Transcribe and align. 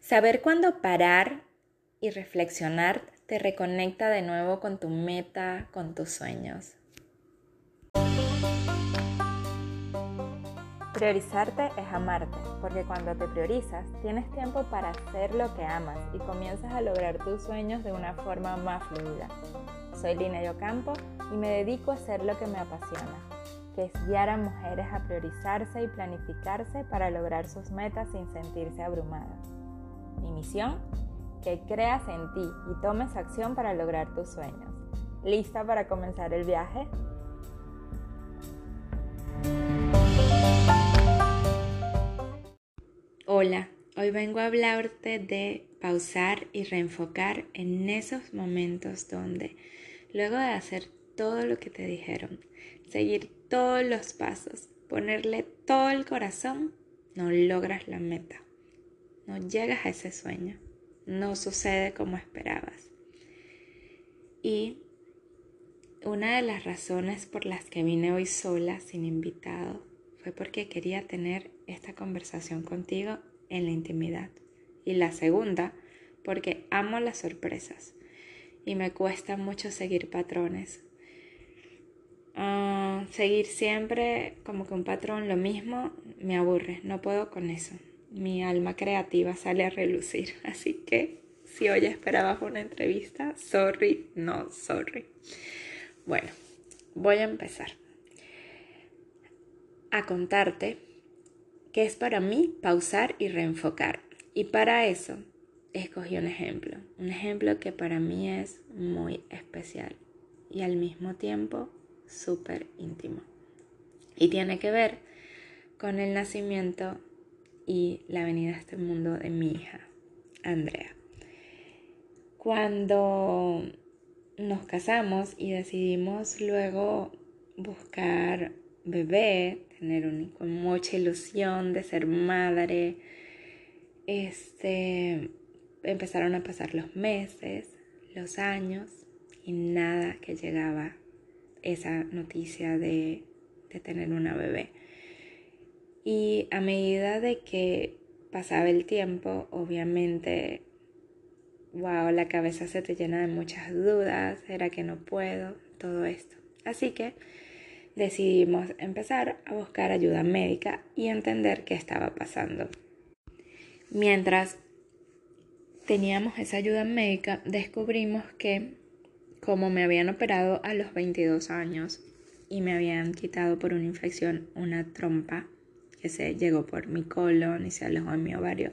Saber 0.00 0.40
cuándo 0.40 0.80
parar 0.80 1.42
y 2.00 2.10
reflexionar 2.10 3.02
te 3.26 3.38
reconecta 3.38 4.08
de 4.08 4.22
nuevo 4.22 4.58
con 4.58 4.78
tu 4.78 4.88
meta, 4.88 5.68
con 5.72 5.94
tus 5.94 6.10
sueños. 6.10 6.74
Priorizarte 10.94 11.66
es 11.76 11.92
amarte, 11.92 12.36
porque 12.60 12.82
cuando 12.82 13.14
te 13.14 13.28
priorizas 13.28 13.86
tienes 14.02 14.28
tiempo 14.32 14.64
para 14.64 14.90
hacer 14.90 15.34
lo 15.34 15.54
que 15.54 15.64
amas 15.64 15.98
y 16.14 16.18
comienzas 16.18 16.72
a 16.72 16.80
lograr 16.80 17.18
tus 17.18 17.42
sueños 17.42 17.84
de 17.84 17.92
una 17.92 18.14
forma 18.14 18.56
más 18.56 18.82
fluida. 18.84 19.28
Soy 19.94 20.16
Lina 20.16 20.42
Yocampo 20.42 20.94
y 21.32 21.36
me 21.36 21.50
dedico 21.50 21.92
a 21.92 21.94
hacer 21.94 22.24
lo 22.24 22.38
que 22.38 22.46
me 22.46 22.58
apasiona, 22.58 23.18
que 23.76 23.84
es 23.84 24.06
guiar 24.06 24.30
a 24.30 24.38
mujeres 24.38 24.86
a 24.92 25.06
priorizarse 25.06 25.84
y 25.84 25.88
planificarse 25.88 26.84
para 26.84 27.10
lograr 27.10 27.46
sus 27.46 27.70
metas 27.70 28.08
sin 28.10 28.28
sentirse 28.32 28.82
abrumadas. 28.82 29.59
Mi 30.20 30.32
misión, 30.32 30.78
que 31.42 31.60
creas 31.68 32.02
en 32.08 32.32
ti 32.34 32.50
y 32.70 32.80
tomes 32.82 33.16
acción 33.16 33.54
para 33.54 33.74
lograr 33.74 34.14
tus 34.14 34.28
sueños. 34.30 34.74
¿Lista 35.24 35.64
para 35.64 35.86
comenzar 35.88 36.32
el 36.32 36.44
viaje? 36.44 36.86
Hola, 43.26 43.68
hoy 43.96 44.10
vengo 44.10 44.40
a 44.40 44.46
hablarte 44.46 45.18
de 45.18 45.70
pausar 45.80 46.46
y 46.52 46.64
reenfocar 46.64 47.44
en 47.54 47.88
esos 47.88 48.34
momentos 48.34 49.08
donde, 49.08 49.56
luego 50.12 50.36
de 50.36 50.50
hacer 50.50 50.84
todo 51.16 51.46
lo 51.46 51.58
que 51.58 51.70
te 51.70 51.86
dijeron, 51.86 52.40
seguir 52.88 53.30
todos 53.48 53.84
los 53.84 54.12
pasos, 54.14 54.68
ponerle 54.88 55.44
todo 55.66 55.90
el 55.90 56.06
corazón, 56.06 56.74
no 57.14 57.30
logras 57.30 57.88
la 57.88 57.98
meta, 57.98 58.42
no 59.30 59.38
llegas 59.38 59.86
a 59.86 59.90
ese 59.90 60.10
sueño, 60.10 60.58
no 61.06 61.36
sucede 61.36 61.92
como 61.92 62.16
esperabas. 62.16 62.90
Y 64.42 64.78
una 66.04 66.34
de 66.34 66.42
las 66.42 66.64
razones 66.64 67.26
por 67.26 67.46
las 67.46 67.64
que 67.66 67.84
vine 67.84 68.12
hoy 68.12 68.26
sola, 68.26 68.80
sin 68.80 69.04
invitado, 69.04 69.86
fue 70.18 70.32
porque 70.32 70.68
quería 70.68 71.06
tener 71.06 71.52
esta 71.68 71.94
conversación 71.94 72.62
contigo 72.62 73.18
en 73.48 73.66
la 73.66 73.70
intimidad. 73.70 74.30
Y 74.84 74.94
la 74.94 75.12
segunda, 75.12 75.74
porque 76.24 76.66
amo 76.70 76.98
las 76.98 77.18
sorpresas 77.18 77.94
y 78.64 78.74
me 78.74 78.90
cuesta 78.90 79.36
mucho 79.36 79.70
seguir 79.70 80.10
patrones. 80.10 80.82
Ah, 82.34 83.06
seguir 83.12 83.46
siempre 83.46 84.38
como 84.44 84.66
que 84.66 84.74
un 84.74 84.82
patrón 84.82 85.28
lo 85.28 85.36
mismo 85.36 85.92
me 86.18 86.36
aburre, 86.36 86.80
no 86.82 87.00
puedo 87.00 87.30
con 87.30 87.48
eso. 87.48 87.76
Mi 88.10 88.42
alma 88.42 88.76
creativa 88.76 89.36
sale 89.36 89.64
a 89.64 89.70
relucir, 89.70 90.34
así 90.44 90.74
que 90.86 91.20
si 91.44 91.68
hoy 91.68 91.84
esperabas 91.86 92.42
una 92.42 92.60
entrevista, 92.60 93.34
sorry, 93.36 94.10
no 94.14 94.50
sorry. 94.50 95.06
Bueno, 96.06 96.28
voy 96.94 97.16
a 97.16 97.24
empezar 97.24 97.72
a 99.90 100.06
contarte 100.06 100.78
que 101.72 101.84
es 101.84 101.96
para 101.96 102.20
mí 102.20 102.54
pausar 102.62 103.14
y 103.18 103.28
reenfocar. 103.28 104.00
Y 104.34 104.44
para 104.44 104.86
eso 104.86 105.18
escogí 105.72 106.16
un 106.16 106.26
ejemplo, 106.26 106.78
un 106.98 107.08
ejemplo 107.08 107.58
que 107.58 107.72
para 107.72 108.00
mí 108.00 108.28
es 108.28 108.60
muy 108.74 109.24
especial 109.30 109.96
y 110.50 110.62
al 110.62 110.76
mismo 110.76 111.14
tiempo 111.14 111.68
súper 112.06 112.66
íntimo. 112.78 113.22
Y 114.16 114.28
tiene 114.28 114.58
que 114.58 114.70
ver 114.70 114.98
con 115.78 115.98
el 115.98 116.14
nacimiento 116.14 116.98
y 117.70 118.00
la 118.08 118.24
venida 118.24 118.56
a 118.56 118.58
este 118.58 118.76
mundo 118.76 119.16
de 119.16 119.30
mi 119.30 119.52
hija, 119.52 119.78
Andrea. 120.42 120.92
Cuando 122.36 123.62
nos 124.38 124.66
casamos 124.66 125.36
y 125.38 125.52
decidimos 125.52 126.40
luego 126.40 127.12
buscar 127.56 128.50
bebé, 128.84 129.68
tener 129.78 130.02
con 130.32 130.50
mucha 130.50 130.96
ilusión 130.96 131.72
de 131.72 131.84
ser 131.84 132.08
madre. 132.08 132.96
Este, 134.08 135.30
empezaron 135.84 136.34
a 136.34 136.42
pasar 136.42 136.74
los 136.74 136.96
meses, 136.96 137.76
los 138.16 138.40
años 138.40 138.90
y 139.44 139.52
nada 139.52 140.16
que 140.20 140.34
llegaba 140.34 140.96
esa 141.62 142.02
noticia 142.02 142.78
de, 142.78 143.22
de 143.72 143.78
tener 143.78 144.10
una 144.10 144.34
bebé. 144.34 144.72
Y 146.04 146.48
a 146.50 146.60
medida 146.60 147.20
de 147.20 147.40
que 147.40 147.98
pasaba 148.32 148.70
el 148.70 148.86
tiempo, 148.86 149.48
obviamente, 149.50 150.62
wow, 151.72 152.10
la 152.10 152.28
cabeza 152.28 152.66
se 152.66 152.82
te 152.82 152.94
llena 152.94 153.20
de 153.20 153.26
muchas 153.26 153.72
dudas, 153.72 154.38
¿será 154.46 154.70
que 154.70 154.82
no 154.82 154.96
puedo? 154.96 155.56
Todo 155.78 156.04
esto. 156.04 156.36
Así 156.64 156.90
que 156.90 157.14
decidimos 157.96 158.68
empezar 158.78 159.40
a 159.46 159.54
buscar 159.54 159.90
ayuda 159.90 160.22
médica 160.22 160.82
y 160.94 161.08
entender 161.08 161.64
qué 161.64 161.74
estaba 161.74 162.14
pasando. 162.14 162.68
Mientras 163.90 164.58
teníamos 165.86 166.38
esa 166.38 166.58
ayuda 166.58 166.84
médica, 166.84 167.42
descubrimos 167.44 168.24
que 168.38 168.78
como 169.40 169.70
me 169.70 169.82
habían 169.82 170.08
operado 170.08 170.60
a 170.64 170.74
los 170.74 170.92
22 170.94 171.50
años 171.50 172.00
y 172.48 172.60
me 172.60 172.74
habían 172.74 173.12
quitado 173.12 173.58
por 173.58 173.72
una 173.72 173.84
infección 173.84 174.48
una 174.54 174.92
trompa 174.92 175.48
que 176.00 176.08
se 176.08 176.34
llegó 176.36 176.66
por 176.66 176.86
mi 176.86 177.04
colon 177.04 177.66
y 177.66 177.70
se 177.70 177.84
alojó 177.84 178.12
en 178.14 178.22
mi 178.22 178.34
ovario, 178.34 178.72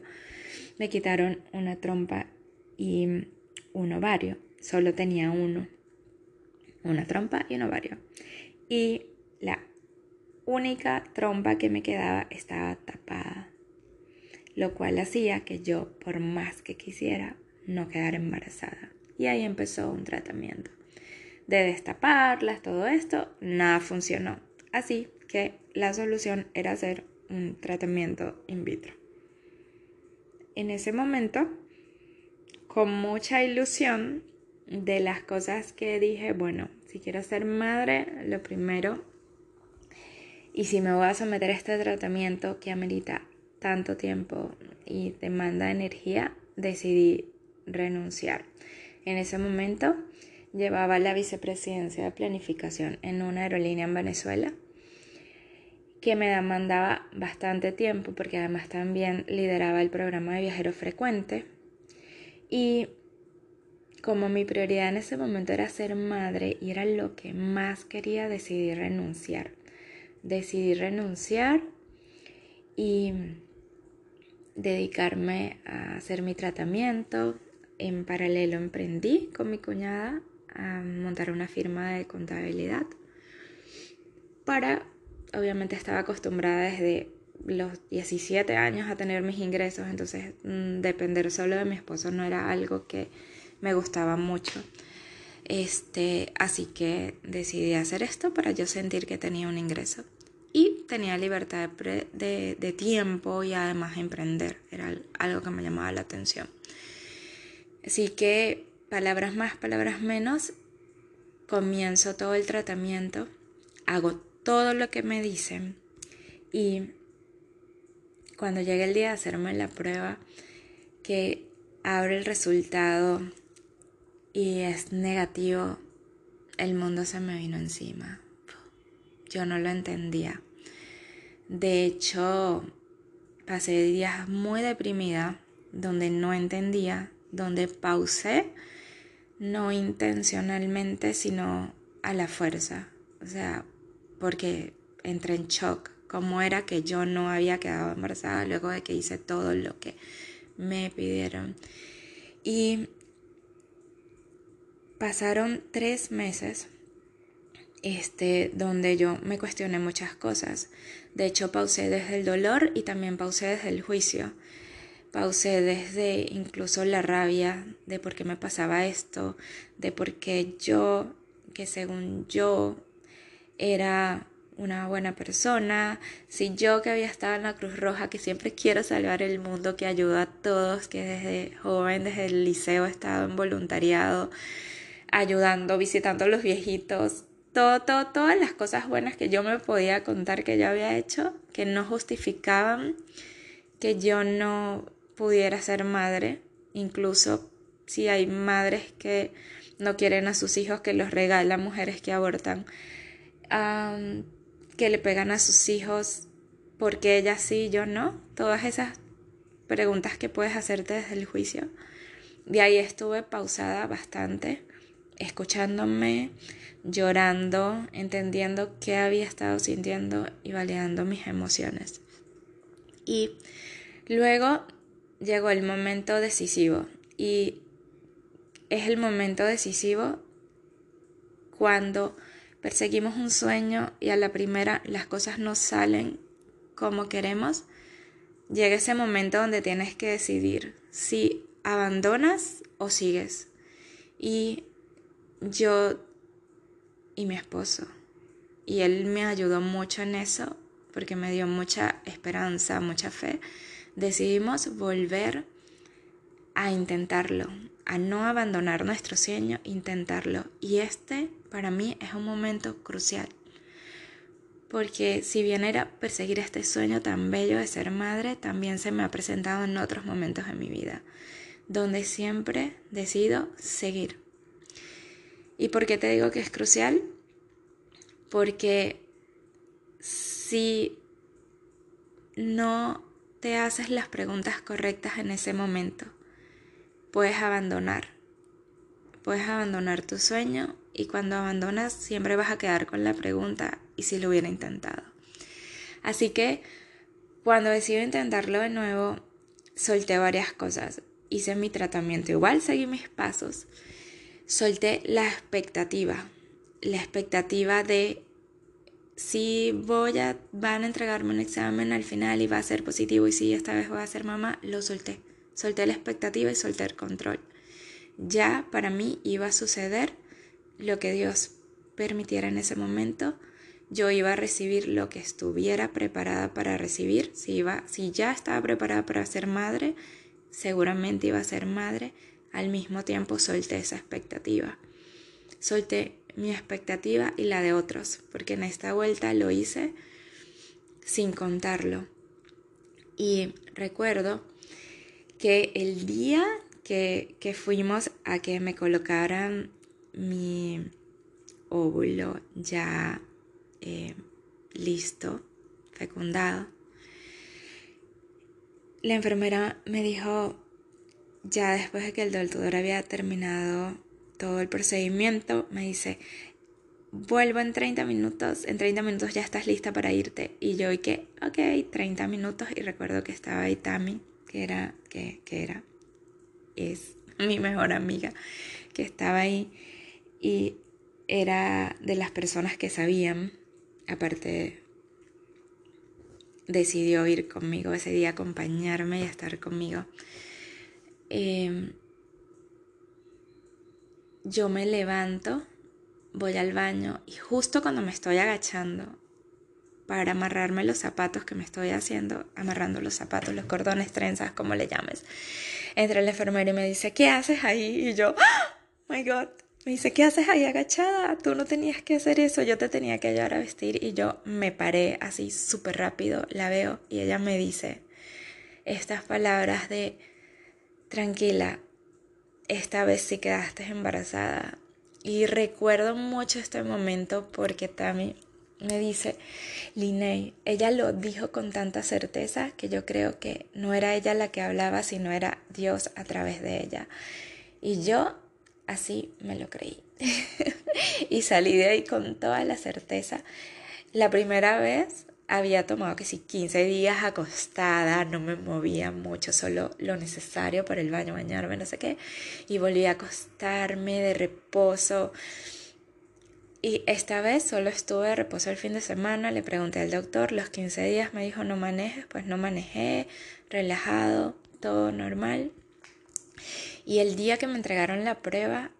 me 0.80 0.90
quitaron 0.90 1.42
una 1.54 1.76
trompa 1.76 2.28
y 2.78 3.08
un 3.74 3.94
ovario. 3.94 4.38
Solo 4.60 4.94
tenía 4.94 5.32
uno, 5.32 5.68
una 6.84 7.06
trompa 7.06 7.46
y 7.50 7.56
un 7.56 7.64
ovario 7.64 7.98
y 8.70 9.06
la 9.40 9.60
única 10.46 11.04
trompa 11.14 11.58
que 11.58 11.70
me 11.70 11.82
quedaba 11.82 12.28
estaba 12.30 12.76
tapada, 12.76 13.50
lo 14.56 14.74
cual 14.74 15.00
hacía 15.00 15.42
que 15.42 15.62
yo, 15.62 15.98
por 16.00 16.20
más 16.20 16.62
que 16.62 16.76
quisiera, 16.76 17.38
no 17.66 17.88
quedara 17.90 18.18
embarazada. 18.18 18.92
Y 19.18 19.28
ahí 19.28 19.44
empezó 19.44 19.92
un 19.92 20.04
tratamiento. 20.04 20.72
De 21.48 21.64
destaparlas, 21.64 22.62
todo 22.62 22.88
esto, 22.88 23.36
nada 23.40 23.80
funcionó. 23.80 24.40
Así 24.72 25.08
que 25.28 25.60
la 25.74 25.94
solución 25.94 26.48
era 26.54 26.72
hacer 26.72 27.06
un 27.30 27.58
tratamiento 27.60 28.42
in 28.48 28.64
vitro. 28.64 28.94
En 30.56 30.72
ese 30.72 30.92
momento, 30.92 31.48
con 32.68 32.92
mucha 32.92 33.44
ilusión 33.44 34.24
de 34.68 35.00
las 35.00 35.22
cosas 35.22 35.74
que 35.74 36.00
dije, 36.00 36.34
bueno, 36.34 36.70
si 36.88 37.00
quiero 37.00 37.22
ser 37.24 37.46
madre, 37.46 38.08
lo 38.28 38.42
primero, 38.42 39.04
y 40.54 40.66
si 40.66 40.82
me 40.82 40.94
voy 40.94 41.06
a 41.06 41.14
someter 41.14 41.52
a 41.52 41.54
este 41.54 41.78
tratamiento 41.78 42.60
que 42.60 42.72
amerita 42.72 43.22
tanto 43.60 43.98
tiempo 43.98 44.52
y 44.86 45.12
demanda 45.22 45.70
energía, 45.70 46.34
decidí 46.56 47.26
renunciar. 47.66 48.46
En 49.06 49.18
ese 49.18 49.38
momento 49.38 49.96
llevaba 50.54 50.98
la 51.00 51.14
vicepresidencia 51.14 52.04
de 52.04 52.12
planificación 52.12 52.98
en 53.04 53.22
una 53.22 53.44
aerolínea 53.44 53.86
en 53.86 53.94
Venezuela 53.94 54.54
que 56.08 56.16
me 56.16 56.30
demandaba 56.30 57.06
bastante 57.12 57.74
tiempo 57.74 58.14
porque 58.14 58.38
además 58.38 58.70
también 58.70 59.26
lideraba 59.28 59.82
el 59.82 59.90
programa 59.90 60.36
de 60.36 60.44
viajero 60.44 60.72
frecuente 60.72 61.44
y 62.50 62.88
como 64.02 64.30
mi 64.30 64.46
prioridad 64.46 64.88
en 64.88 64.96
ese 64.96 65.18
momento 65.18 65.52
era 65.52 65.68
ser 65.68 65.96
madre 65.96 66.56
y 66.62 66.72
era 66.72 66.86
lo 66.86 67.18
que 67.18 67.34
más 67.34 67.84
quería, 67.84 68.30
decidí 68.30 68.74
renunciar. 68.74 69.52
Decidí 70.24 70.76
renunciar 70.76 71.62
y 72.78 73.12
dedicarme 74.56 75.58
a 75.66 75.98
hacer 75.98 76.22
mi 76.22 76.36
tratamiento. 76.36 77.38
En 77.80 78.06
paralelo 78.06 78.56
emprendí 78.56 79.30
con 79.36 79.52
mi 79.52 79.58
cuñada 79.58 80.22
a 80.56 80.80
montar 80.80 81.32
una 81.32 81.50
firma 81.50 81.92
de 81.98 82.08
contabilidad 82.08 82.86
para, 84.46 84.86
obviamente 85.34 85.76
estaba 85.76 86.00
acostumbrada 86.00 86.62
desde 86.62 87.10
los 87.46 87.72
17 87.90 88.56
años 88.56 88.90
a 88.90 88.98
tener 88.98 89.22
mis 89.22 89.40
ingresos, 89.40 89.88
entonces 89.88 90.34
mm, 90.44 90.82
depender 90.82 91.32
solo 91.32 91.56
de 91.56 91.66
mi 91.66 91.76
esposo 91.76 92.12
no 92.12 92.24
era 92.24 92.52
algo 92.52 92.88
que 92.88 93.10
me 93.62 93.74
gustaba 93.74 94.16
mucho. 94.18 94.62
Este, 95.46 96.34
así 96.38 96.66
que 96.66 97.16
decidí 97.24 97.74
hacer 97.74 98.04
esto 98.04 98.34
para 98.34 98.52
yo 98.52 98.68
sentir 98.68 99.06
que 99.06 99.18
tenía 99.18 99.48
un 99.48 99.58
ingreso. 99.58 100.04
Y 100.52 100.84
tenía 100.88 101.18
libertad 101.18 101.70
de, 101.70 102.58
de, 102.60 102.74
tiempo 102.74 103.44
y 103.44 103.54
además 103.54 103.98
emprender. 103.98 104.58
Era 104.72 104.98
algo 105.20 105.42
que 105.42 105.50
me 105.52 105.62
llamaba 105.62 105.92
la 105.92 106.02
atención. 106.02 106.50
Así 107.86 108.10
que, 108.10 108.66
palabras 108.90 109.36
más, 109.36 109.56
palabras 109.56 110.02
menos, 110.02 110.54
comienzo 111.48 112.16
todo 112.16 112.34
el 112.34 112.46
tratamiento, 112.46 113.28
hago 113.86 114.20
todo 114.48 114.74
lo 114.74 114.90
que 114.90 115.04
me 115.04 115.22
dicen 115.22 115.76
y 116.54 116.92
cuando 118.38 118.62
llegue 118.62 118.86
el 118.86 118.94
día 118.94 119.08
de 119.08 119.16
hacerme 119.16 119.54
la 119.54 119.68
prueba, 119.68 120.20
que 121.04 121.46
abre 121.84 122.18
el 122.18 122.24
resultado 122.24 123.22
y 124.32 124.60
es 124.60 124.94
negativo, 124.94 125.78
el 126.58 126.76
mundo 126.76 127.04
se 127.04 127.20
me 127.20 127.38
vino 127.38 127.58
encima. 127.58 128.22
Yo 129.30 129.46
no 129.46 129.60
lo 129.60 129.68
entendía. 129.68 130.42
De 131.50 131.84
hecho, 131.84 132.64
pasé 133.46 133.84
días 133.84 134.30
muy 134.30 134.62
deprimida, 134.62 135.42
donde 135.74 136.10
no 136.10 136.34
entendía, 136.34 137.12
donde 137.34 137.68
pausé, 137.68 138.46
no 139.40 139.74
intencionalmente, 139.74 141.14
sino 141.14 141.74
a 142.02 142.14
la 142.14 142.30
fuerza. 142.30 142.88
O 143.22 143.26
sea, 143.26 143.66
porque 144.20 144.74
entré 145.04 145.36
en 145.36 145.48
shock. 145.48 145.92
¿Cómo 146.08 146.42
era 146.42 146.66
que 146.66 146.84
yo 146.84 147.06
no 147.06 147.30
había 147.30 147.60
quedado 147.60 147.92
embarazada 147.92 148.46
luego 148.46 148.70
de 148.70 148.82
que 148.82 148.94
hice 148.94 149.18
todo 149.18 149.54
lo 149.54 149.78
que 149.80 149.96
me 150.56 150.90
pidieron? 150.90 151.56
Y 152.44 152.88
pasaron 154.98 155.64
tres 155.72 156.12
meses 156.12 156.68
este, 157.84 158.52
donde 158.54 158.98
yo 158.98 159.18
me 159.24 159.38
cuestioné 159.38 159.80
muchas 159.80 160.16
cosas. 160.16 160.70
De 161.14 161.26
hecho, 161.26 161.52
pausé 161.52 161.90
desde 161.90 162.18
el 162.18 162.26
dolor 162.26 162.72
y 162.74 162.84
también 162.84 163.18
pausé 163.18 163.48
desde 163.48 163.70
el 163.70 163.82
juicio. 163.82 164.34
Pausé 165.12 165.62
desde 165.62 166.26
incluso 166.32 166.86
la 166.86 167.02
rabia 167.02 167.66
de 167.86 168.00
por 168.00 168.14
qué 168.14 168.24
me 168.24 168.36
pasaba 168.36 168.86
esto, 168.86 169.38
de 169.78 169.92
por 169.92 170.14
qué 170.16 170.56
yo, 170.60 171.16
que 171.54 171.66
según 171.66 172.28
yo 172.28 172.78
era 173.58 174.28
una 174.58 174.88
buena 174.88 175.16
persona, 175.16 176.00
si 176.28 176.56
yo 176.56 176.82
que 176.82 176.90
había 176.90 177.06
estado 177.06 177.36
en 177.36 177.44
la 177.44 177.54
Cruz 177.56 177.80
Roja, 177.80 178.10
que 178.10 178.18
siempre 178.18 178.54
quiero 178.54 178.84
salvar 178.84 179.22
el 179.22 179.40
mundo, 179.40 179.76
que 179.76 179.86
ayuda 179.86 180.24
a 180.24 180.26
todos, 180.26 180.88
que 180.88 181.04
desde 181.04 181.56
joven, 181.58 182.04
desde 182.04 182.26
el 182.26 182.44
liceo 182.44 182.86
he 182.86 182.90
estado 182.90 183.26
en 183.26 183.36
voluntariado, 183.36 184.32
ayudando, 185.12 185.78
visitando 185.78 186.26
a 186.26 186.28
los 186.28 186.42
viejitos, 186.42 187.26
todo, 187.54 187.82
todo, 187.82 188.08
todas 188.08 188.38
las 188.38 188.54
cosas 188.54 188.88
buenas 188.88 189.16
que 189.16 189.30
yo 189.30 189.44
me 189.44 189.60
podía 189.60 190.04
contar 190.04 190.44
que 190.44 190.58
yo 190.58 190.68
había 190.68 190.98
hecho, 190.98 191.34
que 191.54 191.66
no 191.66 191.86
justificaban 191.86 192.96
que 193.80 194.00
yo 194.00 194.24
no 194.24 194.86
pudiera 195.16 195.62
ser 195.62 195.84
madre, 195.84 196.42
incluso 196.74 197.50
si 197.86 198.08
hay 198.08 198.28
madres 198.28 198.94
que 198.98 199.32
no 199.80 199.98
quieren 199.98 200.28
a 200.28 200.34
sus 200.34 200.58
hijos, 200.58 200.82
que 200.82 200.94
los 200.94 201.12
regalan, 201.12 201.64
mujeres 201.64 202.02
que 202.02 202.12
abortan, 202.12 202.66
que 203.50 204.90
le 204.90 204.98
pegan 205.00 205.32
a 205.32 205.40
sus 205.40 205.70
hijos 205.70 206.28
porque 206.78 207.18
ella 207.18 207.38
sí, 207.38 207.70
yo 207.70 207.86
no, 207.86 208.22
todas 208.36 208.64
esas 208.64 209.00
preguntas 209.68 210.18
que 210.18 210.30
puedes 210.30 210.56
hacerte 210.56 210.94
desde 210.94 211.16
el 211.16 211.26
juicio. 211.26 211.70
De 212.46 212.62
ahí 212.62 212.78
estuve 212.78 213.24
pausada 213.24 213.88
bastante, 213.88 214.64
escuchándome, 215.18 216.32
llorando, 216.84 217.86
entendiendo 217.92 218.78
qué 218.80 218.96
había 218.96 219.26
estado 219.26 219.60
sintiendo 219.60 220.28
y 220.44 220.54
validando 220.54 221.04
mis 221.04 221.28
emociones. 221.28 222.02
Y 223.06 223.32
luego 224.08 224.64
llegó 225.20 225.50
el 225.50 225.64
momento 225.64 226.16
decisivo 226.22 226.86
y 227.18 227.62
es 228.70 228.88
el 228.88 228.98
momento 228.98 229.44
decisivo 229.44 230.20
cuando 231.58 232.16
perseguimos 232.68 233.16
un 233.16 233.32
sueño 233.32 233.94
y 234.02 234.10
a 234.10 234.18
la 234.18 234.34
primera 234.34 234.82
las 234.84 235.06
cosas 235.06 235.40
no 235.40 235.56
salen 235.56 236.20
como 236.76 237.08
queremos, 237.08 237.64
llega 238.50 238.76
ese 238.76 238.94
momento 238.94 239.38
donde 239.38 239.62
tienes 239.62 239.96
que 239.96 240.12
decidir 240.12 240.76
si 240.92 241.46
abandonas 241.64 242.64
o 242.78 242.90
sigues. 242.90 243.48
Y 244.20 244.66
yo 245.40 245.98
y 247.16 247.26
mi 247.26 247.38
esposo. 247.38 247.88
Y 248.66 248.82
él 248.82 249.06
me 249.06 249.24
ayudó 249.24 249.62
mucho 249.62 250.02
en 250.02 250.16
eso 250.16 250.58
porque 250.92 251.16
me 251.16 251.32
dio 251.32 251.48
mucha 251.48 252.02
esperanza, 252.04 252.82
mucha 252.82 253.12
fe. 253.12 253.40
Decidimos 253.96 254.76
volver 254.76 255.46
a 256.54 256.74
intentarlo, 256.74 257.48
a 257.88 257.98
no 257.98 258.26
abandonar 258.26 258.86
nuestro 258.86 259.18
sueño, 259.18 259.60
intentarlo. 259.64 260.46
Y 260.62 260.78
este 260.78 261.30
para 261.50 261.72
mí 261.72 261.98
es 262.00 262.14
un 262.14 262.24
momento 262.24 262.84
crucial. 262.84 263.28
Porque 264.68 265.24
si 265.24 265.42
bien 265.42 265.64
era 265.64 265.90
perseguir 266.00 266.40
este 266.40 266.64
sueño 266.64 267.02
tan 267.02 267.32
bello 267.32 267.58
de 267.58 267.66
ser 267.66 267.90
madre, 267.90 268.36
también 268.36 268.78
se 268.78 268.92
me 268.92 269.04
ha 269.04 269.10
presentado 269.10 269.64
en 269.64 269.78
otros 269.78 270.06
momentos 270.06 270.46
de 270.46 270.54
mi 270.54 270.70
vida, 270.70 271.02
donde 271.68 272.04
siempre 272.04 272.76
decido 272.92 273.50
seguir 273.58 274.28
¿Y 275.58 275.70
por 275.70 275.86
qué 275.86 275.98
te 275.98 276.10
digo 276.10 276.30
que 276.30 276.40
es 276.40 276.52
crucial? 276.52 277.02
Porque 278.30 279.02
si 280.00 280.98
no 282.36 283.04
te 283.40 283.58
haces 283.58 283.90
las 283.90 284.08
preguntas 284.08 284.62
correctas 284.62 285.18
en 285.18 285.32
ese 285.32 285.54
momento, 285.54 286.06
puedes 287.18 287.38
abandonar. 287.38 288.10
Puedes 289.24 289.50
abandonar 289.50 290.04
tu 290.04 290.20
sueño 290.20 290.76
y 290.94 291.08
cuando 291.08 291.36
abandonas 291.36 291.92
siempre 291.92 292.36
vas 292.36 292.52
a 292.52 292.60
quedar 292.60 292.86
con 292.86 293.04
la 293.04 293.16
pregunta 293.16 293.80
y 293.96 294.04
si 294.04 294.20
lo 294.20 294.30
hubiera 294.30 294.48
intentado. 294.48 295.02
Así 296.04 296.30
que 296.30 296.62
cuando 297.44 297.72
decido 297.72 298.04
intentarlo 298.04 298.60
de 298.60 298.70
nuevo, 298.70 299.16
solté 299.74 300.20
varias 300.20 300.54
cosas. 300.54 301.02
Hice 301.30 301.56
mi 301.56 301.72
tratamiento, 301.72 302.32
igual 302.32 302.62
seguí 302.62 302.86
mis 302.86 303.10
pasos 303.10 303.66
solté 304.46 305.02
la 305.04 305.28
expectativa, 305.28 306.30
la 306.84 306.98
expectativa 306.98 307.82
de 307.82 308.22
si 309.16 309.72
voy 309.72 310.20
a, 310.20 310.38
van 310.52 310.84
a 310.84 310.86
entregarme 310.86 311.34
un 311.34 311.40
examen 311.40 311.94
al 311.94 312.04
final 312.04 312.44
y 312.44 312.48
va 312.48 312.60
a 312.60 312.64
ser 312.64 312.84
positivo 312.84 313.26
y 313.26 313.32
si 313.32 313.56
esta 313.56 313.74
vez 313.74 313.90
voy 313.90 314.02
a 314.02 314.06
ser 314.06 314.24
mamá, 314.24 314.60
lo 314.62 314.84
solté. 314.84 315.20
Solté 315.58 315.88
la 315.88 315.94
expectativa 315.94 316.52
y 316.52 316.56
solté 316.56 316.84
el 316.84 316.96
control. 316.96 317.40
Ya 318.20 318.68
para 318.72 318.92
mí 318.92 319.20
iba 319.24 319.48
a 319.48 319.52
suceder 319.52 320.14
lo 320.78 321.00
que 321.00 321.12
Dios 321.14 321.50
permitiera 321.96 322.48
en 322.48 322.60
ese 322.60 322.76
momento. 322.76 323.40
Yo 323.90 324.12
iba 324.12 324.34
a 324.34 324.36
recibir 324.36 324.88
lo 324.88 325.10
que 325.10 325.18
estuviera 325.18 325.94
preparada 325.94 326.54
para 326.54 326.78
recibir. 326.78 327.32
Si, 327.34 327.54
iba, 327.54 327.84
si 327.88 328.12
ya 328.12 328.32
estaba 328.32 328.62
preparada 328.62 329.08
para 329.08 329.26
ser 329.26 329.48
madre, 329.48 329.96
seguramente 330.52 331.26
iba 331.26 331.40
a 331.40 331.44
ser 331.44 331.66
madre 331.66 332.14
al 332.52 332.70
mismo 332.70 333.04
tiempo 333.04 333.40
solté 333.40 333.78
esa 333.78 333.96
expectativa. 333.96 334.78
Solté 335.60 336.20
mi 336.36 336.52
expectativa 336.52 337.34
y 337.36 337.46
la 337.46 337.64
de 337.64 337.74
otros, 337.74 338.20
porque 338.32 338.54
en 338.54 338.62
esta 338.62 338.94
vuelta 338.94 339.34
lo 339.34 339.50
hice 339.50 339.96
sin 341.04 341.32
contarlo. 341.32 342.06
Y 343.18 343.56
recuerdo 343.74 344.44
que 345.38 345.72
el 345.76 346.06
día 346.06 346.46
que, 346.84 347.36
fuimos 347.54 348.12
a 348.24 348.40
que 348.40 348.60
me 348.60 348.76
colocaran 348.76 349.70
mi 350.14 350.90
óvulo 351.70 352.40
ya 352.56 353.22
eh, 353.82 354.16
listo, 354.74 355.42
fecundado, 355.92 356.68
la 359.02 359.16
enfermera 359.16 359.78
me 359.86 360.02
dijo, 360.02 360.56
ya 361.44 361.74
después 361.74 362.04
de 362.04 362.14
que 362.14 362.24
el 362.24 362.32
doctor 362.32 362.76
había 362.76 363.02
terminado 363.04 363.98
todo 364.38 364.60
el 364.60 364.70
procedimiento, 364.70 365.68
me 365.72 365.82
dice, 365.82 366.20
vuelvo 367.12 367.60
en 367.60 367.74
30 367.74 368.06
minutos, 368.06 368.66
en 368.66 368.78
30 368.78 369.02
minutos 369.02 369.34
ya 369.34 369.42
estás 369.42 369.68
lista 369.68 369.94
para 369.94 370.12
irte. 370.12 370.56
Y 370.60 370.76
yo 370.76 370.92
y 370.92 371.00
que, 371.00 371.28
ok, 371.42 371.90
30 371.92 372.28
minutos 372.28 372.70
y 372.76 372.82
recuerdo 372.82 373.24
que 373.24 373.32
estaba 373.32 373.62
ahí 373.62 373.76
Tami, 373.76 374.22
que 374.48 374.64
era, 374.64 374.96
que, 375.10 375.42
que 375.46 375.64
era, 375.64 375.84
es 376.76 377.16
mi 377.38 377.60
mejor 377.60 377.94
amiga, 377.94 378.34
que 378.94 379.04
estaba 379.04 379.40
ahí 379.40 379.72
y 380.40 380.78
era 381.28 381.96
de 382.02 382.16
las 382.16 382.32
personas 382.32 382.78
que 382.78 382.90
sabían, 382.90 383.52
aparte 384.08 384.82
decidió 386.68 387.28
ir 387.28 387.48
conmigo 387.48 387.94
ese 387.94 388.12
día, 388.12 388.30
acompañarme 388.30 389.22
y 389.22 389.24
estar 389.24 389.60
conmigo. 389.60 390.06
Em, 391.30 391.94
yo 394.44 394.70
me 394.70 394.86
levanto, 394.86 395.64
voy 396.34 396.56
al 396.58 396.74
baño 396.74 397.22
y 397.26 397.34
justo 397.34 397.82
cuando 397.82 398.02
me 398.02 398.12
estoy 398.12 398.38
agachando 398.38 399.18
para 400.08 400.32
amarrarme 400.32 400.84
los 400.84 400.98
zapatos 400.98 401.44
que 401.44 401.54
me 401.54 401.64
estoy 401.64 401.92
haciendo, 401.92 402.46
amarrando 402.56 403.02
los 403.02 403.14
zapatos, 403.14 403.54
los 403.54 403.66
cordones, 403.66 404.12
trenzas, 404.12 404.52
como 404.52 404.74
le 404.74 404.88
llames, 404.88 405.24
entra 405.96 406.22
el 406.22 406.30
enfermero 406.30 406.72
y 406.72 406.74
me 406.74 406.88
dice, 406.88 407.12
¿qué 407.12 407.30
haces 407.30 407.64
ahí? 407.64 408.10
Y 408.10 408.14
yo, 408.16 408.34
oh 408.34 409.14
my 409.14 409.24
God, 409.24 409.50
me 409.86 409.92
dice, 409.92 410.12
¿qué 410.12 410.24
haces 410.24 410.50
ahí 410.50 410.66
agachada? 410.66 411.38
Tú 411.38 411.56
no 411.56 411.66
tenías 411.66 412.02
que 412.02 412.16
hacer 412.16 412.40
eso, 412.40 412.62
yo 412.62 412.78
te 412.78 412.90
tenía 412.90 413.20
que 413.20 413.30
ayudar 413.30 413.54
a 413.54 413.60
vestir. 413.60 414.04
Y 414.04 414.14
yo 414.14 414.42
me 414.44 414.72
paré 414.72 415.18
así 415.22 415.52
súper 415.52 415.98
rápido, 415.98 416.46
la 416.50 416.70
veo 416.70 417.00
y 417.10 417.20
ella 417.20 417.40
me 417.40 417.58
dice 417.58 418.02
estas 418.86 419.24
palabras 419.24 419.90
de 419.90 420.18
tranquila, 421.10 421.80
esta 422.68 423.06
vez 423.06 423.22
sí 423.22 423.38
quedaste 423.38 423.84
embarazada. 423.84 424.78
Y 425.24 425.46
recuerdo 425.46 426.16
mucho 426.16 426.60
este 426.60 426.84
momento 426.84 427.50
porque 427.52 427.88
Tami 427.88 428.36
me 428.80 429.00
dice, 429.00 429.36
Linney, 429.96 430.54
ella 430.66 430.92
lo 430.92 431.14
dijo 431.14 431.52
con 431.52 431.72
tanta 431.72 432.04
certeza 432.04 432.72
que 432.78 432.90
yo 432.90 433.06
creo 433.06 433.40
que 433.40 433.66
no 433.74 433.94
era 433.94 434.16
ella 434.16 434.34
la 434.34 434.50
que 434.50 434.62
hablaba, 434.62 435.04
sino 435.04 435.32
era 435.32 435.60
Dios 435.70 436.12
a 436.16 436.24
través 436.24 436.62
de 436.62 436.84
ella. 436.84 437.08
Y 437.82 438.04
yo 438.04 438.36
así 438.86 439.34
me 439.40 439.58
lo 439.58 439.70
creí. 439.70 440.04
y 441.30 441.42
salí 441.42 441.76
de 441.78 441.90
ahí 441.90 442.04
con 442.04 442.36
toda 442.36 442.64
la 442.66 442.78
certeza. 442.78 443.44
La 444.14 444.30
primera 444.30 444.80
vez 444.80 445.26
había 445.48 445.88
tomado 445.88 446.16
que 446.16 446.26
sí 446.26 446.40
15 446.40 446.84
días 446.84 447.24
acostada, 447.24 448.26
no 448.26 448.40
me 448.40 448.56
movía 448.56 449.12
mucho, 449.12 449.54
solo 449.54 449.92
lo 449.98 450.18
necesario 450.18 450.86
para 450.86 451.02
el 451.02 451.10
baño, 451.10 451.34
bañarme, 451.34 451.78
no 451.78 451.86
sé 451.86 451.98
qué, 451.98 452.18
y 452.68 452.78
volví 452.78 453.06
a 453.06 453.12
acostarme 453.12 454.22
de 454.22 454.34
reposo. 454.34 455.32
Y 456.88 457.04
esta 457.06 457.42
vez 457.42 457.64
solo 457.64 457.90
estuve 457.90 458.30
de 458.30 458.36
reposo 458.38 458.70
el 458.70 458.78
fin 458.78 458.94
de 458.94 459.02
semana, 459.02 459.52
le 459.52 459.62
pregunté 459.62 460.00
al 460.00 460.10
doctor, 460.10 460.54
los 460.54 460.70
15 460.70 461.04
días 461.04 461.34
me 461.34 461.44
dijo 461.44 461.66
no 461.66 461.76
manejes, 461.76 462.26
pues 462.28 462.46
no 462.46 462.56
manejé, 462.56 463.28
relajado, 463.70 464.56
todo 464.80 465.12
normal. 465.12 465.74
Y 467.06 467.20
el 467.20 467.36
día 467.36 467.58
que 467.58 467.68
me 467.68 467.76
entregaron 467.76 468.24
la 468.24 468.36
prueba, 468.36 468.92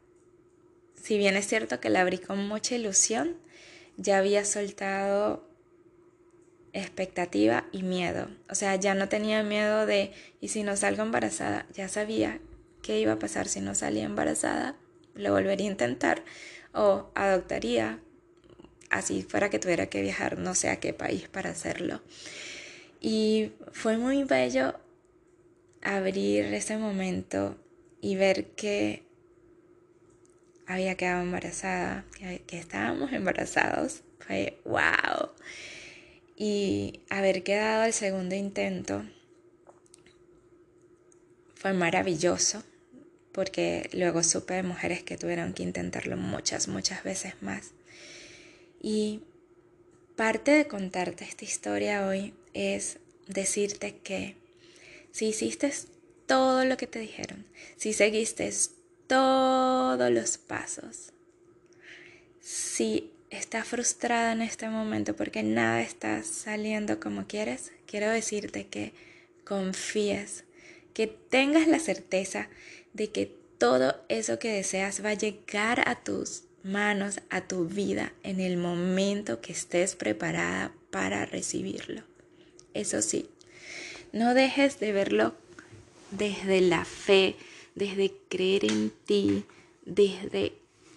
si 1.02 1.18
bien 1.18 1.38
es 1.38 1.48
cierto 1.48 1.80
que 1.80 1.90
la 1.90 2.02
abrí 2.02 2.18
con 2.18 2.46
mucha 2.46 2.76
ilusión, 2.76 3.38
ya 3.96 4.18
había 4.18 4.44
soltado 4.44 5.48
expectativa 6.74 7.68
y 7.72 7.84
miedo. 7.84 8.28
O 8.50 8.56
sea, 8.56 8.76
ya 8.76 8.96
no 8.96 9.08
tenía 9.08 9.44
miedo 9.44 9.86
de, 9.86 10.12
¿y 10.42 10.50
si 10.50 10.64
no 10.64 10.76
salgo 10.76 11.04
embarazada? 11.04 11.66
Ya 11.74 11.88
sabía 11.88 12.42
qué 12.82 13.00
iba 13.00 13.14
a 13.14 13.20
pasar 13.20 13.48
si 13.48 13.62
no 13.62 13.76
salía 13.76 14.04
embarazada. 14.04 14.76
Lo 15.16 15.32
volvería 15.32 15.68
a 15.68 15.72
intentar 15.72 16.26
o 16.74 17.10
adoptaría, 17.16 18.00
así 18.90 19.24
fuera 19.24 19.50
que 19.50 19.60
tuviera 19.60 19.88
que 19.88 20.02
viajar 20.02 20.38
no 20.38 20.56
sé 20.56 20.70
a 20.70 20.80
qué 20.80 20.94
país 20.94 21.28
para 21.28 21.50
hacerlo. 21.50 22.02
Y 23.00 23.52
fue 23.72 23.98
muy 23.98 24.24
bello 24.24 24.76
abrir 25.82 26.46
ese 26.46 26.78
momento 26.78 27.58
y 28.02 28.16
ver 28.16 28.48
que 28.52 29.04
había 30.66 30.96
quedado 30.96 31.22
embarazada, 31.22 32.06
que, 32.18 32.58
estábamos 32.58 33.14
embarazados. 33.14 34.04
Fue 34.20 34.60
wow 34.66 35.32
y 36.38 37.02
haber 37.10 37.44
quedado 37.44 37.86
el 37.86 37.94
segundo 37.94 38.36
intento 38.36 39.04
fue 41.56 41.74
maravilloso 41.74 42.64
porque 43.38 43.88
luego 43.94 44.24
supe 44.24 44.56
de 44.56 44.64
mujeres 44.64 45.04
que 45.04 45.16
tuvieron 45.16 45.54
que 45.54 45.62
intentarlo 45.62 46.18
muchas, 46.18 46.68
muchas 46.68 47.04
veces 47.04 47.36
más. 47.40 47.70
Y 48.82 49.22
parte 50.16 50.50
de 50.50 50.68
contarte 50.68 51.24
esta 51.24 51.46
historia 51.46 52.08
hoy 52.08 52.34
es 52.56 52.98
decirte 53.28 53.96
que 53.98 54.38
si 55.12 55.28
hiciste 55.28 55.72
todo 56.26 56.66
lo 56.66 56.78
que 56.78 56.88
te 56.88 56.98
dijeron, 56.98 57.46
si 57.76 57.94
seguiste 57.94 58.52
todos 59.06 60.10
los 60.10 60.40
pasos, 60.40 61.14
si 62.42 63.12
estás 63.30 63.68
frustrada 63.68 64.32
en 64.32 64.42
este 64.42 64.68
momento 64.68 65.16
porque 65.16 65.44
nada 65.44 65.84
está 65.84 66.24
saliendo 66.24 67.00
como 67.00 67.28
quieres, 67.28 67.72
quiero 67.86 68.10
decirte 68.10 68.66
que 68.66 68.94
confíes, 69.46 70.44
que 70.96 71.06
tengas 71.06 71.68
la 71.68 71.78
certeza 71.78 72.50
de 72.98 73.12
que 73.12 73.32
todo 73.58 73.96
eso 74.10 74.40
que 74.40 74.52
deseas 74.52 75.06
va 75.06 75.12
a 75.12 75.14
llegar 75.14 75.88
a 75.88 75.96
tus 76.04 76.44
manos, 76.64 77.22
a 77.30 77.42
tu 77.42 77.66
vida, 77.66 78.12
en 78.24 78.40
el 78.40 78.58
momento 78.58 79.40
que 79.40 79.54
estés 79.54 79.96
preparada 79.96 80.74
para 80.90 81.26
recibirlo. 81.26 82.02
Eso 82.74 83.02
sí, 83.02 83.30
no 84.12 84.34
dejes 84.34 84.80
de 84.80 84.92
verlo 84.92 85.36
desde 86.12 86.60
la 86.62 86.86
fe, 86.86 87.36
desde 87.76 88.14
creer 88.30 88.66
en 88.66 88.92
ti, 89.06 89.46
desde 89.86 90.54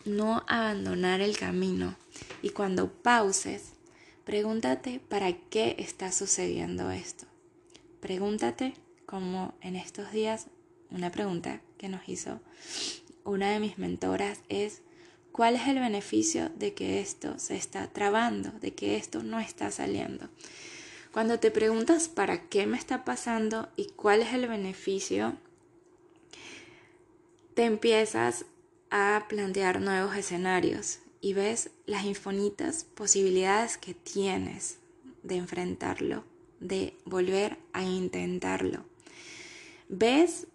no 0.06 0.42
abandonar 0.48 1.20
el 1.20 1.36
camino. 1.36 1.96
Y 2.42 2.50
cuando 2.50 2.90
pauses, 2.90 3.72
pregúntate 4.24 5.00
para 5.00 5.32
qué 5.50 5.76
está 5.78 6.12
sucediendo 6.12 6.90
esto. 6.90 7.26
Pregúntate 8.00 8.72
como 9.04 9.54
en 9.60 9.76
estos 9.76 10.12
días 10.12 10.46
una 10.90 11.12
pregunta 11.12 11.60
que 11.80 11.88
nos 11.88 12.06
hizo 12.10 12.40
una 13.24 13.50
de 13.52 13.58
mis 13.58 13.78
mentoras 13.78 14.40
es 14.50 14.82
¿cuál 15.32 15.56
es 15.56 15.66
el 15.66 15.78
beneficio 15.78 16.50
de 16.50 16.74
que 16.74 17.00
esto 17.00 17.38
se 17.38 17.56
está 17.56 17.86
trabando, 17.90 18.50
de 18.60 18.74
que 18.74 18.96
esto 18.96 19.22
no 19.22 19.40
está 19.40 19.70
saliendo? 19.70 20.28
Cuando 21.10 21.40
te 21.40 21.50
preguntas 21.50 22.10
para 22.10 22.48
qué 22.48 22.66
me 22.66 22.76
está 22.76 23.06
pasando 23.06 23.70
y 23.76 23.86
cuál 23.86 24.20
es 24.20 24.34
el 24.34 24.46
beneficio, 24.46 25.38
te 27.54 27.64
empiezas 27.64 28.44
a 28.90 29.24
plantear 29.26 29.80
nuevos 29.80 30.14
escenarios 30.14 30.98
y 31.22 31.32
ves 31.32 31.70
las 31.86 32.04
infinitas 32.04 32.84
posibilidades 32.84 33.78
que 33.78 33.94
tienes 33.94 34.76
de 35.22 35.36
enfrentarlo, 35.36 36.24
de 36.60 36.94
volver 37.06 37.56
a 37.72 37.82
intentarlo. 37.82 38.84
Ves 39.88 40.46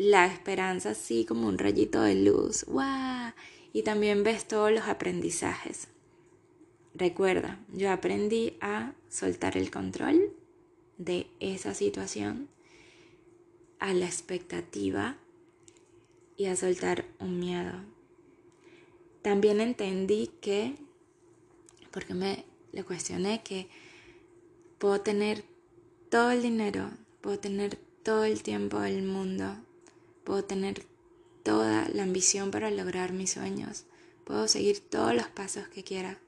la 0.00 0.24
esperanza 0.24 0.92
así 0.92 1.26
como 1.26 1.46
un 1.46 1.58
rayito 1.58 2.00
de 2.00 2.14
luz, 2.14 2.64
¡guau! 2.64 3.34
Y 3.74 3.82
también 3.82 4.24
ves 4.24 4.48
todos 4.48 4.72
los 4.72 4.88
aprendizajes. 4.88 5.88
Recuerda, 6.94 7.60
yo 7.74 7.90
aprendí 7.90 8.56
a 8.62 8.94
soltar 9.10 9.58
el 9.58 9.70
control 9.70 10.32
de 10.96 11.26
esa 11.38 11.74
situación, 11.74 12.48
a 13.78 13.92
la 13.92 14.06
expectativa 14.06 15.18
y 16.38 16.46
a 16.46 16.56
soltar 16.56 17.04
un 17.18 17.38
miedo. 17.38 17.74
También 19.20 19.60
entendí 19.60 20.30
que, 20.40 20.76
porque 21.90 22.14
me 22.14 22.46
le 22.72 22.84
cuestioné, 22.84 23.42
que 23.42 23.68
puedo 24.78 25.02
tener 25.02 25.44
todo 26.08 26.30
el 26.30 26.40
dinero, 26.40 26.90
puedo 27.20 27.38
tener 27.38 27.76
todo 28.02 28.24
el 28.24 28.42
tiempo 28.42 28.80
del 28.80 29.02
mundo, 29.02 29.58
puedo 30.30 30.44
tener 30.44 30.86
toda 31.42 31.88
la 31.88 32.04
ambición 32.04 32.52
para 32.52 32.70
lograr 32.70 33.12
mis 33.12 33.32
sueños, 33.32 33.86
puedo 34.24 34.46
seguir 34.46 34.78
todos 34.78 35.12
los 35.12 35.26
pasos 35.26 35.66
que 35.66 35.82
quiera 35.82 36.20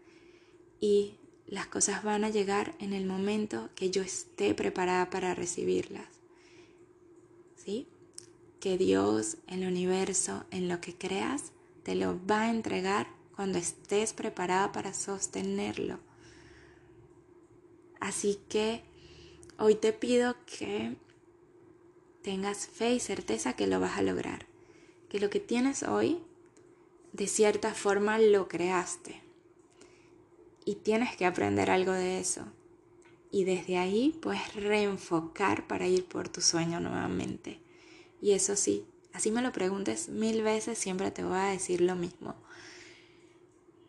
y 0.80 1.20
las 1.46 1.68
cosas 1.68 2.02
van 2.02 2.24
a 2.24 2.28
llegar 2.28 2.74
en 2.80 2.94
el 2.94 3.06
momento 3.06 3.70
que 3.76 3.90
yo 3.92 4.02
esté 4.02 4.54
preparada 4.54 5.08
para 5.08 5.36
recibirlas. 5.36 6.08
¿Sí? 7.54 7.86
que 8.58 8.76
Dios, 8.76 9.36
el 9.46 9.64
universo, 9.64 10.46
en 10.50 10.68
lo 10.68 10.80
que 10.80 10.96
creas, 10.96 11.52
te 11.84 11.94
lo 11.94 12.18
va 12.26 12.42
a 12.42 12.50
entregar 12.50 13.06
cuando 13.36 13.58
estés 13.58 14.14
preparada 14.14 14.72
para 14.72 14.94
sostenerlo. 14.94 16.00
Así 18.00 18.40
que 18.48 18.82
hoy 19.58 19.76
te 19.76 19.92
pido 19.92 20.34
que 20.46 20.96
tengas 22.22 22.66
fe 22.66 22.94
y 22.94 23.00
certeza 23.00 23.54
que 23.54 23.66
lo 23.66 23.80
vas 23.80 23.98
a 23.98 24.02
lograr, 24.02 24.46
que 25.08 25.20
lo 25.20 25.30
que 25.30 25.40
tienes 25.40 25.82
hoy, 25.82 26.22
de 27.12 27.26
cierta 27.26 27.74
forma 27.74 28.18
lo 28.18 28.48
creaste. 28.48 29.20
Y 30.64 30.76
tienes 30.76 31.16
que 31.16 31.26
aprender 31.26 31.70
algo 31.70 31.92
de 31.92 32.20
eso. 32.20 32.46
Y 33.30 33.44
desde 33.44 33.78
ahí 33.78 34.16
puedes 34.22 34.54
reenfocar 34.54 35.66
para 35.66 35.88
ir 35.88 36.04
por 36.06 36.28
tu 36.28 36.40
sueño 36.40 36.80
nuevamente. 36.80 37.60
Y 38.20 38.32
eso 38.32 38.56
sí, 38.56 38.86
así 39.12 39.30
me 39.30 39.42
lo 39.42 39.52
preguntes 39.52 40.08
mil 40.08 40.42
veces, 40.42 40.78
siempre 40.78 41.10
te 41.10 41.24
voy 41.24 41.38
a 41.38 41.46
decir 41.46 41.80
lo 41.80 41.96
mismo. 41.96 42.36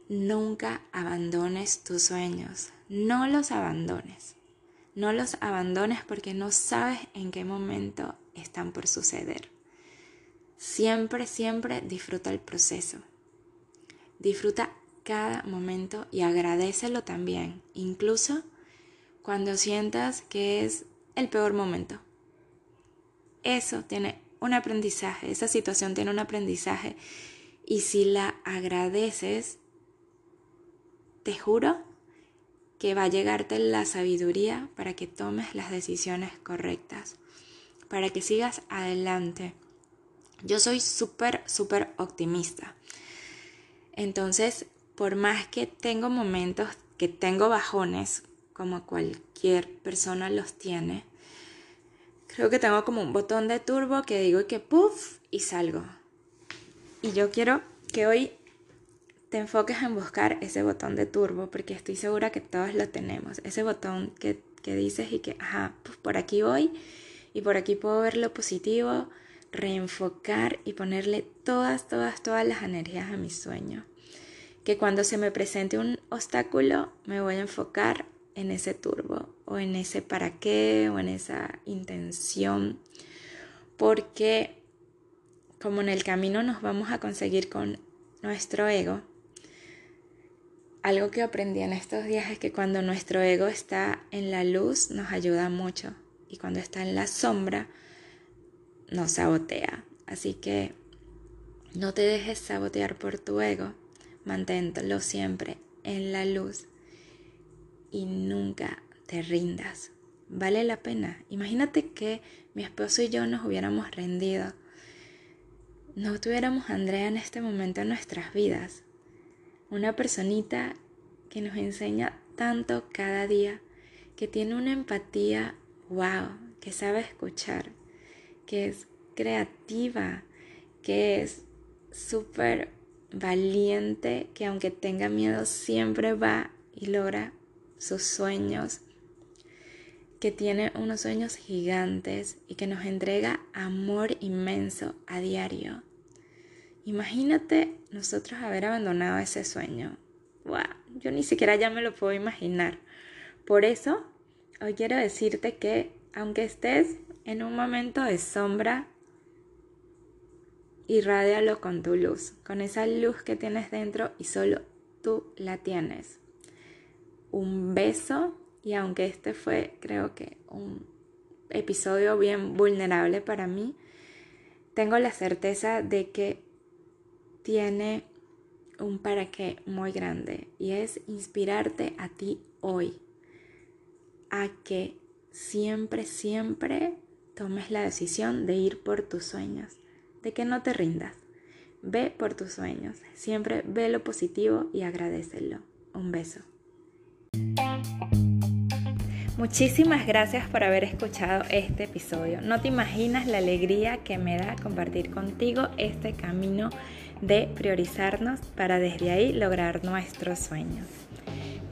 Nunca 0.09 0.81
abandones 0.91 1.83
tus 1.83 2.03
sueños, 2.03 2.69
no 2.89 3.27
los 3.27 3.51
abandones. 3.51 4.35
No 4.95 5.11
los 5.11 5.37
abandones 5.41 6.03
porque 6.03 6.35
no 6.35 6.51
sabes 6.51 6.99
en 7.15 7.31
qué 7.31 7.43
momento 7.43 8.15
están 8.35 8.71
por 8.71 8.87
suceder. 8.87 9.49
Siempre, 10.57 11.27
siempre 11.27 11.81
disfruta 11.81 12.29
el 12.29 12.39
proceso. 12.39 12.99
Disfruta 14.19 14.73
cada 15.03 15.43
momento 15.43 16.07
y 16.11 16.21
agradecelo 16.21 17.03
también, 17.03 17.61
incluso 17.73 18.43
cuando 19.21 19.57
sientas 19.57 20.21
que 20.21 20.65
es 20.65 20.85
el 21.15 21.29
peor 21.29 21.53
momento. 21.53 21.99
Eso 23.43 23.83
tiene 23.83 24.21
un 24.39 24.53
aprendizaje, 24.53 25.31
esa 25.31 25.47
situación 25.47 25.93
tiene 25.93 26.11
un 26.11 26.19
aprendizaje 26.19 26.95
y 27.65 27.81
si 27.81 28.05
la 28.05 28.35
agradeces, 28.43 29.57
te 31.23 31.37
juro 31.37 31.77
que 32.77 32.95
va 32.95 33.03
a 33.03 33.07
llegarte 33.07 33.59
la 33.59 33.85
sabiduría 33.85 34.69
para 34.75 34.93
que 34.93 35.07
tomes 35.07 35.55
las 35.55 35.71
decisiones 35.71 36.31
correctas, 36.39 37.17
para 37.93 38.09
que 38.09 38.23
sigas 38.23 38.63
adelante, 38.69 39.53
Yo 40.41 40.59
soy 40.59 40.79
súper, 40.79 41.43
súper 41.45 41.93
optimista. 41.97 42.73
Entonces, 43.95 44.65
por 44.95 45.15
más 45.15 45.47
que 45.47 45.67
tengo 45.67 46.09
momentos 46.09 46.69
que 46.97 47.07
tengo 47.07 47.49
bajones, 47.49 48.23
como 48.51 48.87
cualquier 48.87 49.69
persona 49.69 50.31
los 50.31 50.53
tiene, 50.53 51.05
creo 52.25 52.49
que 52.49 52.57
tengo 52.57 52.83
como 52.83 53.03
un 53.03 53.13
botón 53.13 53.47
de 53.47 53.59
turbo 53.59 54.01
que 54.01 54.21
digo 54.21 54.47
que 54.47 54.59
puff 54.59 55.19
y 55.29 55.41
salgo. 55.41 55.83
Y 57.03 57.11
yo 57.11 57.29
quiero 57.29 57.61
que 57.91 58.07
hoy 58.07 58.31
te 59.29 59.37
enfoques 59.37 59.83
en 59.83 59.93
buscar 59.93 60.39
ese 60.41 60.63
botón 60.63 60.95
de 60.95 61.05
turbo, 61.05 61.51
porque 61.51 61.75
estoy 61.75 61.95
segura 61.95 62.31
que 62.31 62.41
todos 62.41 62.73
lo 62.73 62.89
tenemos. 62.89 63.39
Ese 63.43 63.61
botón 63.61 64.15
que, 64.19 64.41
dices 64.65 65.11
y 65.11 65.19
que, 65.19 65.37
ajá, 65.39 65.75
pues 65.83 65.95
por 65.97 66.17
aquí 66.17 66.41
voy 66.41 66.71
y 67.33 67.41
por 67.41 67.57
aquí 67.57 67.75
puedo 67.75 68.01
ver 68.01 68.15
lo 68.15 68.33
positivo, 68.33 69.09
reenfocar 69.51 70.59
y 70.65 70.73
ponerle 70.73 71.25
todas, 71.43 71.87
todas, 71.87 72.21
todas 72.21 72.45
las 72.45 72.63
energías 72.63 73.11
a 73.11 73.17
mi 73.17 73.29
sueño. 73.29 73.85
Que 74.63 74.77
cuando 74.77 75.03
se 75.03 75.17
me 75.17 75.31
presente 75.31 75.77
un 75.77 75.99
obstáculo, 76.09 76.93
me 77.05 77.21
voy 77.21 77.35
a 77.35 77.41
enfocar 77.41 78.05
en 78.35 78.51
ese 78.51 78.73
turbo 78.73 79.29
o 79.45 79.57
en 79.57 79.75
ese 79.75 80.01
para 80.01 80.39
qué 80.39 80.89
o 80.93 80.99
en 80.99 81.09
esa 81.09 81.59
intención. 81.65 82.79
Porque 83.77 84.55
como 85.61 85.81
en 85.81 85.89
el 85.89 86.03
camino 86.03 86.43
nos 86.43 86.61
vamos 86.61 86.91
a 86.91 86.99
conseguir 86.99 87.49
con 87.49 87.79
nuestro 88.21 88.67
ego, 88.67 89.01
algo 90.81 91.11
que 91.11 91.21
aprendí 91.21 91.61
en 91.61 91.73
estos 91.73 92.05
días 92.05 92.29
es 92.29 92.39
que 92.39 92.51
cuando 92.51 92.81
nuestro 92.81 93.21
ego 93.21 93.47
está 93.47 94.03
en 94.11 94.31
la 94.31 94.43
luz 94.43 94.91
nos 94.91 95.11
ayuda 95.11 95.49
mucho 95.49 95.93
y 96.33 96.37
cuando 96.37 96.59
está 96.59 96.81
en 96.81 96.95
la 96.95 97.05
sombra 97.05 97.67
nos 98.89 99.11
sabotea. 99.11 99.85
Así 100.07 100.33
que 100.33 100.73
no 101.75 101.93
te 101.93 102.01
dejes 102.01 102.39
sabotear 102.39 102.95
por 102.97 103.19
tu 103.19 103.39
ego, 103.39 103.73
manténlo 104.25 104.99
siempre 104.99 105.57
en 105.83 106.11
la 106.11 106.25
luz 106.25 106.65
y 107.91 108.05
nunca 108.05 108.81
te 109.05 109.21
rindas. 109.21 109.91
Vale 110.27 110.63
la 110.63 110.77
pena. 110.77 111.23
Imagínate 111.29 111.91
que 111.91 112.21
mi 112.55 112.63
esposo 112.63 113.03
y 113.03 113.09
yo 113.09 113.27
nos 113.27 113.45
hubiéramos 113.45 113.91
rendido 113.91 114.53
no 115.95 116.19
tuviéramos 116.19 116.71
Andrea 116.71 117.07
en 117.07 117.17
este 117.17 117.39
momento 117.39 117.81
en 117.81 117.89
nuestras 117.89 118.33
vidas. 118.33 118.81
Una 119.69 119.95
personita 119.95 120.73
que 121.29 121.39
nos 121.39 121.55
enseña 121.55 122.17
tanto 122.35 122.85
cada 122.91 123.27
día, 123.27 123.61
que 124.15 124.27
tiene 124.27 124.55
una 124.55 124.73
empatía, 124.73 125.53
wow, 125.93 126.29
que 126.59 126.71
sabe 126.71 127.01
escuchar, 127.01 127.71
que 128.45 128.67
es 128.67 128.87
creativa, 129.15 130.23
que 130.81 131.21
es 131.21 131.43
súper 131.91 132.69
valiente, 133.11 134.29
que 134.33 134.45
aunque 134.45 134.71
tenga 134.71 135.09
miedo 135.09 135.45
siempre 135.45 136.13
va 136.13 136.51
y 136.73 136.87
logra 136.87 137.33
sus 137.77 138.03
sueños, 138.03 138.81
que 140.19 140.31
tiene 140.31 140.71
unos 140.75 141.01
sueños 141.01 141.35
gigantes 141.35 142.37
y 142.47 142.55
que 142.55 142.65
nos 142.65 142.85
entrega 142.85 143.41
amor 143.53 144.17
inmenso 144.19 144.95
a 145.05 145.19
diario. 145.19 145.83
Imagínate 146.85 147.77
nosotros 147.91 148.41
haber 148.41 148.65
abandonado 148.65 149.19
ese 149.19 149.43
sueño. 149.43 149.97
Wow, 150.45 150.63
yo 150.95 151.11
ni 151.11 151.23
siquiera 151.23 151.55
ya 151.55 151.69
me 151.69 151.81
lo 151.81 151.93
puedo 151.93 152.13
imaginar. 152.13 152.79
Por 153.45 153.65
eso, 153.65 154.05
hoy 154.63 154.75
quiero 154.75 154.95
decirte 154.95 155.57
que 155.57 155.91
aunque 156.13 156.45
estés 156.45 156.97
en 157.25 157.43
un 157.43 157.55
momento 157.55 158.01
de 158.01 158.17
sombra, 158.17 158.87
irradialo 160.87 161.59
con 161.59 161.83
tu 161.83 161.95
luz, 161.95 162.35
con 162.45 162.61
esa 162.61 162.87
luz 162.87 163.23
que 163.23 163.35
tienes 163.35 163.71
dentro 163.71 164.11
y 164.17 164.25
solo 164.25 164.61
tú 165.01 165.33
la 165.35 165.57
tienes. 165.57 166.19
Un 167.31 167.73
beso 167.75 168.37
y 168.63 168.73
aunque 168.73 169.05
este 169.05 169.33
fue, 169.33 169.75
creo 169.81 170.15
que, 170.15 170.37
un 170.49 170.85
episodio 171.49 172.17
bien 172.17 172.55
vulnerable 172.55 173.19
para 173.21 173.47
mí, 173.47 173.75
tengo 174.73 174.97
la 174.97 175.11
certeza 175.11 175.81
de 175.81 176.09
que 176.11 176.41
tiene 177.43 178.03
un 178.79 178.99
para 178.99 179.29
qué 179.29 179.57
muy 179.65 179.91
grande 179.91 180.47
y 180.57 180.71
es 180.71 181.01
inspirarte 181.07 181.93
a 181.97 182.09
ti 182.09 182.41
hoy 182.61 183.02
a 184.33 184.49
que 184.63 184.97
siempre, 185.31 186.05
siempre 186.05 186.95
tomes 187.35 187.69
la 187.69 187.81
decisión 187.81 188.47
de 188.47 188.55
ir 188.55 188.81
por 188.81 189.03
tus 189.03 189.25
sueños, 189.25 189.77
de 190.23 190.33
que 190.33 190.43
no 190.43 190.63
te 190.63 190.73
rindas. 190.73 191.13
Ve 191.83 192.11
por 192.17 192.33
tus 192.33 192.53
sueños, 192.53 192.97
siempre 193.13 193.63
ve 193.63 193.89
lo 193.89 194.03
positivo 194.03 194.71
y 194.73 194.81
agradecelo. 194.81 195.59
Un 195.93 196.11
beso. 196.11 196.39
Muchísimas 199.37 200.07
gracias 200.07 200.47
por 200.49 200.63
haber 200.63 200.83
escuchado 200.83 201.43
este 201.51 201.83
episodio. 201.83 202.41
No 202.41 202.59
te 202.59 202.69
imaginas 202.69 203.27
la 203.27 203.37
alegría 203.37 203.97
que 203.97 204.17
me 204.17 204.37
da 204.37 204.55
compartir 204.55 205.11
contigo 205.11 205.67
este 205.77 206.13
camino 206.13 206.71
de 207.21 207.51
priorizarnos 207.53 208.39
para 208.55 208.79
desde 208.79 209.11
ahí 209.11 209.31
lograr 209.31 209.85
nuestros 209.85 210.39
sueños. 210.39 211.02